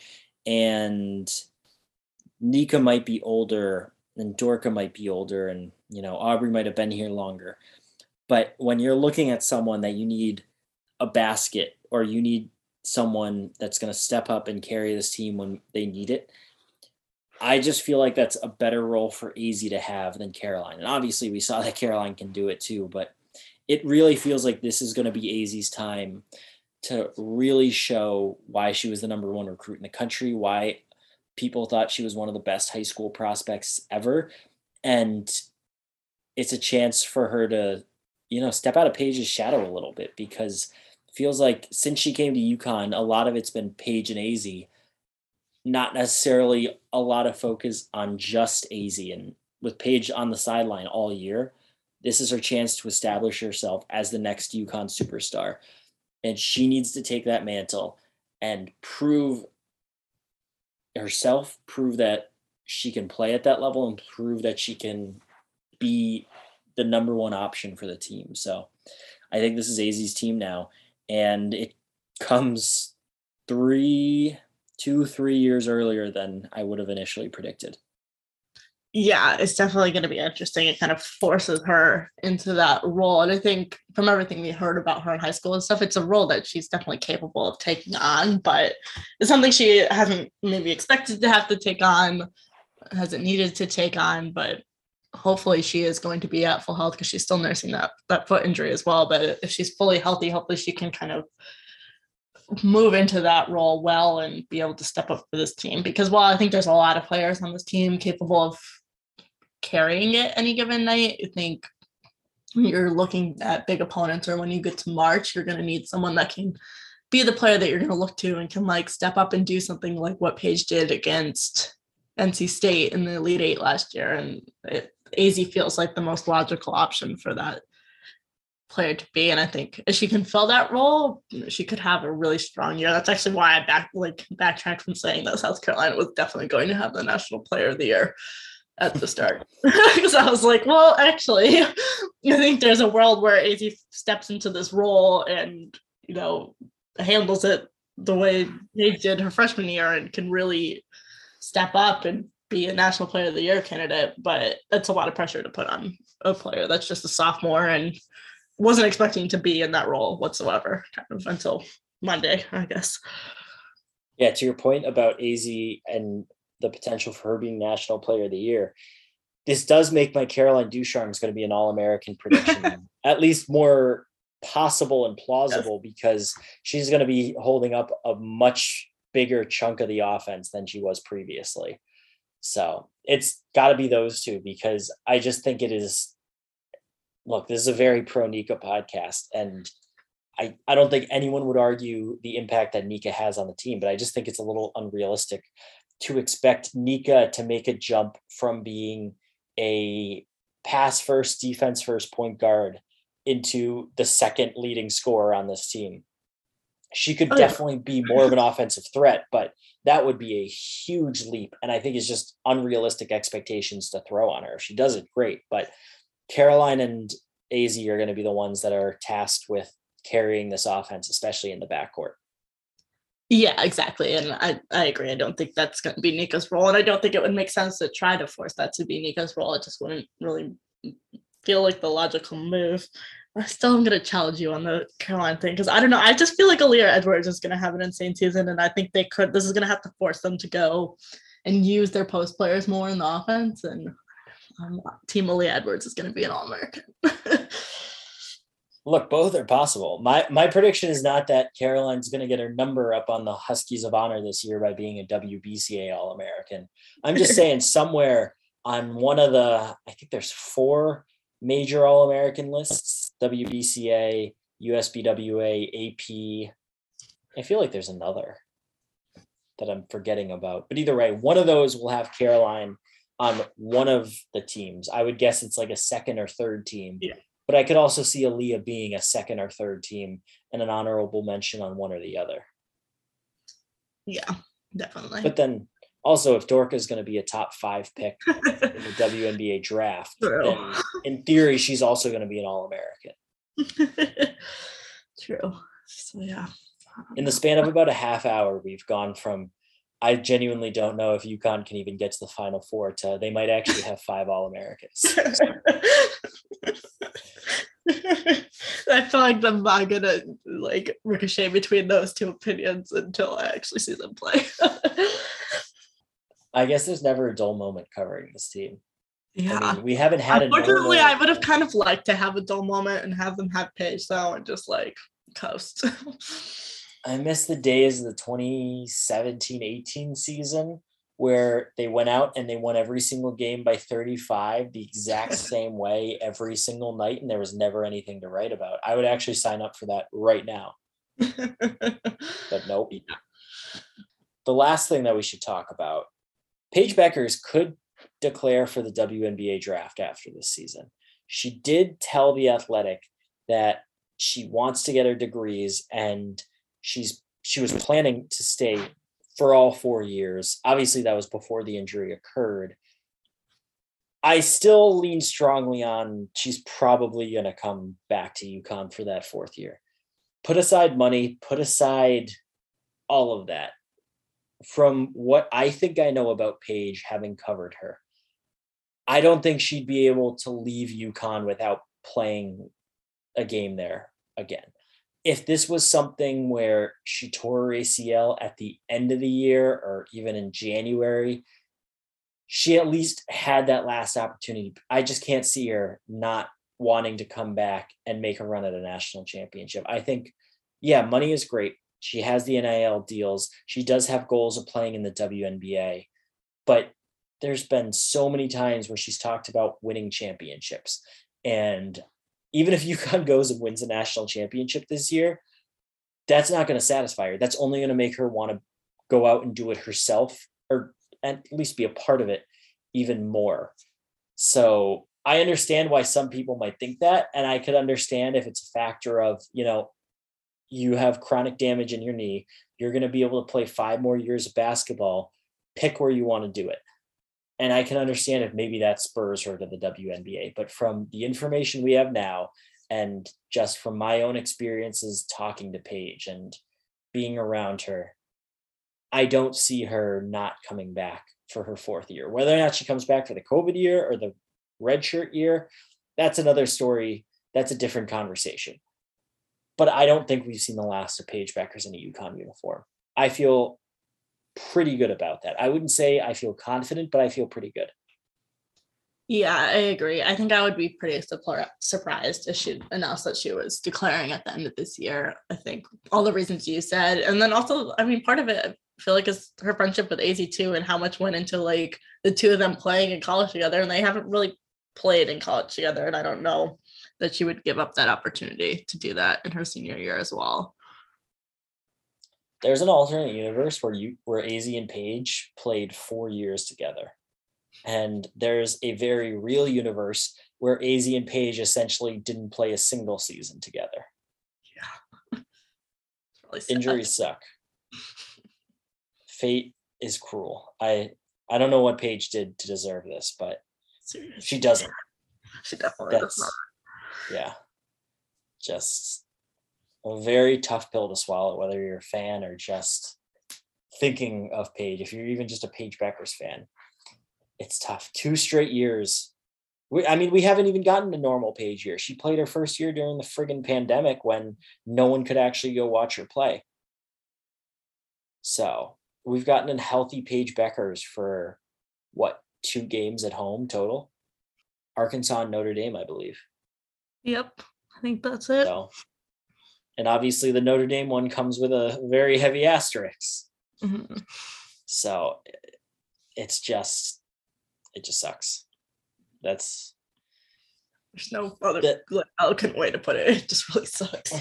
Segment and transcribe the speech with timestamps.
[0.46, 1.32] and
[2.40, 6.76] Nika might be older and Dorka might be older and you know Aubrey might have
[6.76, 7.56] been here longer.
[8.28, 10.44] But when you're looking at someone that you need
[11.00, 12.50] a basket or you need
[12.82, 16.30] someone that's going to step up and carry this team when they need it,
[17.40, 20.78] I just feel like that's a better role for Azzi to have than Caroline.
[20.78, 23.14] And obviously, we saw that Caroline can do it too, but
[23.66, 26.22] it really feels like this is going to be Azzi's time
[26.82, 30.80] to really show why she was the number one recruit in the country, why
[31.36, 34.30] people thought she was one of the best high school prospects ever.
[34.82, 35.30] And
[36.36, 37.84] it's a chance for her to,
[38.30, 40.72] you know, step out of Paige's shadow a little bit because
[41.08, 44.18] it feels like since she came to UConn, a lot of it's been Paige and
[44.18, 44.68] Azzi
[45.70, 50.86] not necessarily a lot of focus on just Azzi and with Paige on the sideline
[50.86, 51.52] all year.
[52.02, 55.56] This is her chance to establish herself as the next UConn superstar.
[56.22, 57.98] And she needs to take that mantle
[58.40, 59.44] and prove
[60.96, 62.30] herself, prove that
[62.64, 65.20] she can play at that level, and prove that she can
[65.78, 66.26] be
[66.76, 68.34] the number one option for the team.
[68.34, 68.68] So
[69.32, 70.70] I think this is Azzi's team now.
[71.08, 71.74] And it
[72.20, 72.94] comes
[73.48, 74.38] three,
[74.78, 77.76] two, three years earlier than I would have initially predicted.
[78.94, 80.66] Yeah, it's definitely going to be interesting.
[80.66, 83.20] It kind of forces her into that role.
[83.20, 85.96] And I think from everything we heard about her in high school and stuff, it's
[85.96, 88.74] a role that she's definitely capable of taking on, but
[89.20, 92.28] it's something she hasn't maybe expected to have to take on,
[92.92, 94.62] hasn't needed to take on, but
[95.14, 98.28] hopefully she is going to be at full health because she's still nursing that that
[98.28, 99.08] foot injury as well.
[99.08, 101.24] But if she's fully healthy, hopefully she can kind of
[102.62, 106.08] move into that role well and be able to step up for this team because
[106.08, 108.58] while I think there's a lot of players on this team capable of
[109.60, 111.66] carrying it any given night, I think
[112.54, 115.64] when you're looking at big opponents or when you get to March, you're going to
[115.64, 116.54] need someone that can
[117.10, 119.46] be the player that you're going to look to and can like step up and
[119.46, 121.76] do something like what Paige did against
[122.18, 124.14] NC State in the Elite Eight last year.
[124.14, 127.62] And it, Azzi feels like the most logical option for that
[128.78, 129.32] player to be.
[129.32, 132.78] And I think if she can fill that role, she could have a really strong
[132.78, 132.92] year.
[132.92, 136.68] That's actually why I back like backtracked from saying that South Carolina was definitely going
[136.68, 138.14] to have the national player of the year
[138.78, 139.44] at the start.
[139.96, 141.74] Because I was like, well, actually, I
[142.22, 146.54] think there's a world where Azzi steps into this role and, you know,
[147.00, 150.84] handles it the way they did her freshman year and can really
[151.40, 154.14] step up and be a national player of the year candidate.
[154.18, 157.66] But that's a lot of pressure to put on a player that's just a sophomore
[157.66, 157.96] and
[158.58, 161.64] wasn't expecting to be in that role whatsoever kind of until
[162.02, 162.98] Monday, I guess.
[164.16, 166.24] Yeah, to your point about Azzi and
[166.60, 168.74] the potential for her being National Player of the Year,
[169.46, 173.20] this does make my Caroline Ducharme is going to be an All American prediction at
[173.20, 174.06] least more
[174.44, 175.92] possible and plausible yes.
[175.94, 180.66] because she's going to be holding up a much bigger chunk of the offense than
[180.66, 181.80] she was previously.
[182.40, 186.14] So it's got to be those two because I just think it is
[187.28, 189.68] look, this is a very pro Nika podcast, and
[190.38, 193.80] I, I don't think anyone would argue the impact that Nika has on the team,
[193.80, 195.42] but I just think it's a little unrealistic
[196.00, 199.14] to expect Nika to make a jump from being
[199.58, 200.24] a
[200.64, 202.78] pass first, defense first point guard
[203.26, 206.04] into the second leading scorer on this team.
[206.94, 209.52] She could oh, definitely be more of an offensive threat, but
[209.84, 211.54] that would be a huge leap.
[211.62, 214.54] And I think it's just unrealistic expectations to throw on her.
[214.54, 215.40] If she does it, great.
[215.50, 215.68] But
[216.30, 217.10] Caroline and
[217.52, 219.72] Azzi are going to be the ones that are tasked with
[220.04, 222.12] carrying this offense, especially in the backcourt.
[223.30, 224.14] Yeah, exactly.
[224.14, 225.10] And I, I agree.
[225.10, 226.68] I don't think that's going to be Nika's role.
[226.68, 229.02] And I don't think it would make sense to try to force that to be
[229.02, 229.52] Nika's role.
[229.54, 230.54] It just wouldn't really
[231.44, 232.86] feel like the logical move.
[233.36, 236.00] I still am going to challenge you on the Caroline thing because I don't know.
[236.00, 238.48] I just feel like Aaliyah Edwards is going to have an insane season.
[238.48, 240.96] And I think they could, this is going to have to force them to go
[241.44, 243.62] and use their post players more in the offense.
[243.64, 243.90] And
[244.60, 246.84] um, Team Aaliyah Edwards is going to be an All American.
[248.86, 250.00] Look, both are possible.
[250.02, 253.34] My my prediction is not that Caroline's going to get her number up on the
[253.34, 256.68] Huskies of Honor this year by being a WBCA All American.
[257.04, 261.04] I'm just saying somewhere on one of the I think there's four
[261.42, 266.54] major All American lists: WBCA, USBWA, AP.
[267.36, 268.36] I feel like there's another
[269.58, 270.66] that I'm forgetting about.
[270.68, 272.76] But either way, one of those will have Caroline
[273.18, 274.88] on one of the teams.
[274.88, 276.98] I would guess it's like a second or third team.
[277.00, 277.14] Yeah.
[277.46, 280.20] But I could also see Aaliyah being a second or third team
[280.52, 282.44] and an honorable mention on one or the other.
[284.06, 284.34] Yeah,
[284.76, 285.22] definitely.
[285.22, 285.66] But then
[286.04, 290.14] also, if Dorka is going to be a top five pick in the WNBA draft,
[290.22, 290.42] True.
[290.44, 294.36] then in theory, she's also going to be an All American.
[295.20, 295.56] True.
[295.86, 296.46] So, yeah.
[297.16, 299.50] In the span of about a half hour, we've gone from
[300.00, 302.92] I genuinely don't know if UConn can even get to the Final Four.
[302.92, 305.04] To they might actually have five All Americans.
[308.90, 313.80] I feel like I'm not gonna like ricochet between those two opinions until I actually
[313.80, 314.46] see them play.
[316.54, 318.78] I guess there's never a dull moment covering this team.
[319.34, 320.42] Yeah, I mean, we haven't had.
[320.42, 323.50] Unfortunately, I would have kind of liked to have a dull moment and have them
[323.50, 324.96] have Paige though, and just like
[325.34, 325.84] coast.
[327.08, 330.82] I miss the days of the 2017 18 season
[331.16, 335.78] where they went out and they won every single game by 35 the exact same
[335.78, 338.78] way every single night and there was never anything to write about.
[338.84, 340.74] I would actually sign up for that right now.
[341.18, 342.92] but nope.
[344.44, 346.04] The last thing that we should talk about
[346.74, 347.78] Paige Bueckers could
[348.20, 350.90] declare for the WNBA draft after this season.
[351.26, 353.04] she did tell the athletic
[353.48, 353.84] that
[354.18, 356.42] she wants to get her degrees and
[356.88, 358.80] she's she was planning to stay
[359.36, 360.58] for all four years.
[360.64, 362.74] Obviously, that was before the injury occurred.
[364.22, 369.24] I still lean strongly on she's probably going to come back to UConn for that
[369.24, 369.80] fourth year.
[370.42, 372.30] Put aside money, put aside
[373.06, 373.70] all of that.
[374.66, 378.00] From what I think I know about Paige, having covered her,
[379.06, 382.70] I don't think she'd be able to leave UConn without playing
[383.36, 384.66] a game there again.
[385.28, 389.70] If this was something where she tore her ACL at the end of the year
[389.70, 391.44] or even in January,
[392.46, 394.72] she at least had that last opportunity.
[394.88, 398.72] I just can't see her not wanting to come back and make a run at
[398.72, 399.84] a national championship.
[399.86, 400.32] I think,
[400.80, 401.74] yeah, money is great.
[402.00, 403.50] She has the NIL deals.
[403.66, 406.06] She does have goals of playing in the WNBA,
[406.66, 406.92] but
[407.42, 411.02] there's been so many times where she's talked about winning championships.
[411.44, 412.00] And
[412.52, 415.40] even if UConn goes and wins a national championship this year,
[416.26, 417.38] that's not going to satisfy her.
[417.38, 418.60] That's only going to make her want to
[419.10, 422.44] go out and do it herself or at least be a part of it
[422.94, 423.72] even more.
[424.36, 427.26] So I understand why some people might think that.
[427.34, 429.90] And I could understand if it's a factor of, you know,
[430.70, 432.46] you have chronic damage in your knee,
[432.78, 435.32] you're going to be able to play five more years of basketball,
[435.76, 436.78] pick where you want to do it.
[437.58, 440.54] And I can understand if maybe that spurs her to the WNBA.
[440.54, 442.50] But from the information we have now,
[442.90, 446.56] and just from my own experiences talking to Paige and
[447.12, 448.14] being around her,
[449.12, 452.28] I don't see her not coming back for her fourth year.
[452.28, 454.34] Whether or not she comes back for the COVID year or the
[454.80, 455.68] redshirt year,
[456.16, 457.24] that's another story.
[457.54, 458.76] That's a different conversation.
[459.76, 462.82] But I don't think we've seen the last of Paige Bueckers in a UConn uniform.
[463.16, 463.78] I feel
[464.72, 465.60] pretty good about that.
[465.60, 467.90] I wouldn't say I feel confident, but I feel pretty good.
[469.30, 470.22] Yeah, I agree.
[470.22, 471.20] I think I would be pretty
[471.80, 475.34] surprised if she announced that she was declaring at the end of this year.
[475.50, 477.18] I think all the reasons you said.
[477.18, 480.20] And then also, I mean, part of it, I feel like is her friendship with
[480.20, 483.52] Azzi too, and how much went into like the two of them playing in college
[483.52, 483.82] together.
[483.82, 484.58] And they haven't really
[484.96, 486.06] played in college together.
[486.06, 486.78] And I don't know
[487.20, 490.32] that she would give up that opportunity to do that in her senior year as
[490.32, 490.74] well
[492.62, 497.12] there's an alternate universe where you where Azzi and Paige played four years together.
[497.84, 503.18] And there's a very real universe where Azzi and Paige essentially didn't play a single
[503.18, 504.06] season together.
[504.76, 505.40] Yeah.
[506.50, 507.42] Really Injuries suck.
[509.28, 510.72] Fate is cruel.
[510.80, 511.10] I
[511.50, 513.58] I don't know what Paige did to deserve this, but
[514.02, 514.40] Seriously.
[514.40, 514.90] she doesn't.
[515.64, 516.52] She definitely That's, does
[517.30, 517.36] not.
[517.36, 517.52] Yeah.
[518.62, 519.24] Just
[520.04, 523.18] a very tough pill to swallow, whether you're a fan or just
[524.00, 525.00] thinking of Paige.
[525.00, 526.66] If you're even just a Paige Bueckers fan,
[527.58, 528.10] it's tough.
[528.14, 529.32] Two straight years.
[529.90, 531.98] We, I mean, we haven't even gotten a normal Paige year.
[531.98, 534.56] She played her first year during the friggin' pandemic when
[534.86, 536.64] no one could actually go watch her play.
[538.42, 541.58] So we've gotten a healthy Paige Bueckers for
[542.12, 544.10] what two games at home total.
[544.96, 546.38] Arkansas and Notre Dame, I believe.
[547.22, 547.60] Yep,
[547.96, 548.66] I think that's it.
[548.66, 548.90] So
[549.98, 553.46] and obviously the Notre Dame one comes with a very heavy asterisk.
[553.82, 554.18] Mm-hmm.
[554.86, 555.40] So
[556.36, 557.20] it's just
[557.94, 558.64] it just sucks.
[559.42, 559.94] That's
[561.12, 562.02] there's no other that,
[562.40, 563.28] eloquent way to put it.
[563.28, 564.32] It just really sucks.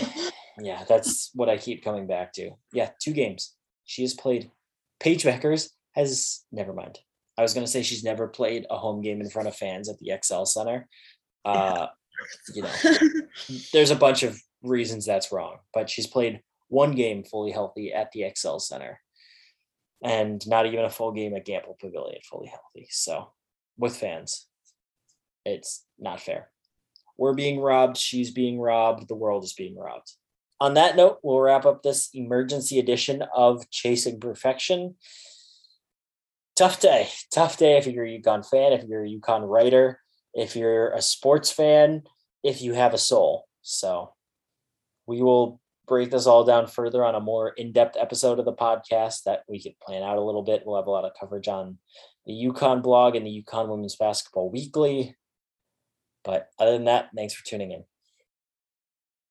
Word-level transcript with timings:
yeah, 0.62 0.84
that's 0.88 1.32
what 1.34 1.50
I 1.50 1.58
keep 1.58 1.84
coming 1.84 2.06
back 2.06 2.34
to. 2.34 2.52
Yeah, 2.72 2.92
two 3.02 3.14
games. 3.14 3.56
She 3.86 4.04
has 4.04 4.14
played 4.14 4.52
Paige 5.00 5.24
Bueckers 5.24 5.70
has 5.96 6.44
never 6.52 6.74
mind. 6.74 7.00
I 7.36 7.42
was 7.42 7.56
gonna 7.56 7.68
say 7.68 7.82
she's 7.82 8.04
never 8.04 8.28
played 8.28 8.68
a 8.70 8.78
home 8.78 9.02
game 9.02 9.22
in 9.22 9.30
front 9.30 9.48
of 9.48 9.56
fans 9.56 9.90
at 9.90 9.98
the 9.98 10.12
XL 10.24 10.44
Center. 10.44 10.88
Uh, 11.44 11.88
yeah. 12.48 12.56
you 12.56 12.62
know, 12.62 13.22
there's 13.74 13.92
a 13.92 13.96
bunch 13.96 14.22
of 14.22 14.40
reasons 14.68 15.06
that's 15.06 15.32
wrong, 15.32 15.58
but 15.74 15.90
she's 15.90 16.08
played 16.08 16.42
one 16.70 16.92
game 16.92 17.24
fully 17.24 17.52
healthy 17.52 17.94
at 17.94 18.12
the 18.12 18.26
XL 18.36 18.58
Center 18.58 19.00
and 20.04 20.46
not 20.48 20.66
even 20.66 20.86
a 20.86 20.90
full 20.90 21.12
game 21.12 21.36
at 21.36 21.46
Gampel 21.46 21.80
Pavilion 21.80 22.22
fully 22.24 22.48
healthy. 22.48 22.88
So, 22.92 23.32
with 23.78 23.96
fans, 23.96 24.48
it's 25.46 25.86
not 25.98 26.22
fair. 26.22 26.50
We're 27.18 27.34
being 27.34 27.60
robbed. 27.60 27.98
She's 27.98 28.32
being 28.32 28.60
robbed. 28.60 29.08
The 29.08 29.16
world 29.16 29.44
is 29.44 29.54
being 29.54 29.78
robbed. 29.78 30.12
On 30.60 30.74
that 30.76 30.96
note, 30.96 31.20
we'll 31.24 31.40
wrap 31.40 31.66
up 31.66 31.84
this 31.84 32.10
emergency 32.14 32.80
edition 32.80 33.24
of 33.36 33.70
Chasing 33.70 34.20
Perfection. 34.20 34.96
Tough 36.56 36.80
day. 36.80 37.10
Tough 37.32 37.58
day 37.58 37.78
if 37.78 37.86
you're 37.88 38.06
a 38.06 38.20
UConn 38.20 38.48
fan, 38.48 38.74
if 38.74 38.84
you're 38.84 39.06
a 39.06 39.10
UConn 39.10 39.48
writer, 39.48 40.00
if 40.34 40.56
you're 40.56 40.92
a 40.92 41.02
sports 41.02 41.52
fan, 41.52 42.04
if 42.44 42.62
you 42.62 42.74
have 42.74 42.94
a 42.94 43.00
soul. 43.00 43.48
So, 43.62 44.14
we 45.08 45.22
will 45.22 45.60
break 45.88 46.12
this 46.12 46.28
all 46.28 46.44
down 46.44 46.68
further 46.68 47.04
on 47.04 47.16
a 47.16 47.20
more 47.20 47.50
in-depth 47.50 47.96
episode 47.98 48.40
of 48.40 48.46
the 48.46 48.54
podcast 48.54 49.24
that 49.24 49.44
we 49.48 49.62
could 49.62 49.80
plan 49.80 50.04
out 50.04 50.18
a 50.18 50.24
little 50.24 50.44
bit. 50.44 50.64
We'll 50.66 50.76
have 50.76 50.88
a 50.88 50.92
lot 50.92 51.06
of 51.06 51.14
coverage 51.20 51.48
on 51.48 51.78
the 52.26 52.34
UConn 52.34 52.84
blog 52.84 53.16
and 53.16 53.26
the 53.26 53.44
UConn 53.44 53.70
Women's 53.70 53.96
Basketball 53.96 54.52
Weekly. 54.52 55.16
But 56.26 56.50
other 56.60 56.74
than 56.74 56.86
that, 56.86 57.10
thanks 57.16 57.34
for 57.34 57.46
tuning 57.46 57.72
in. 57.72 57.86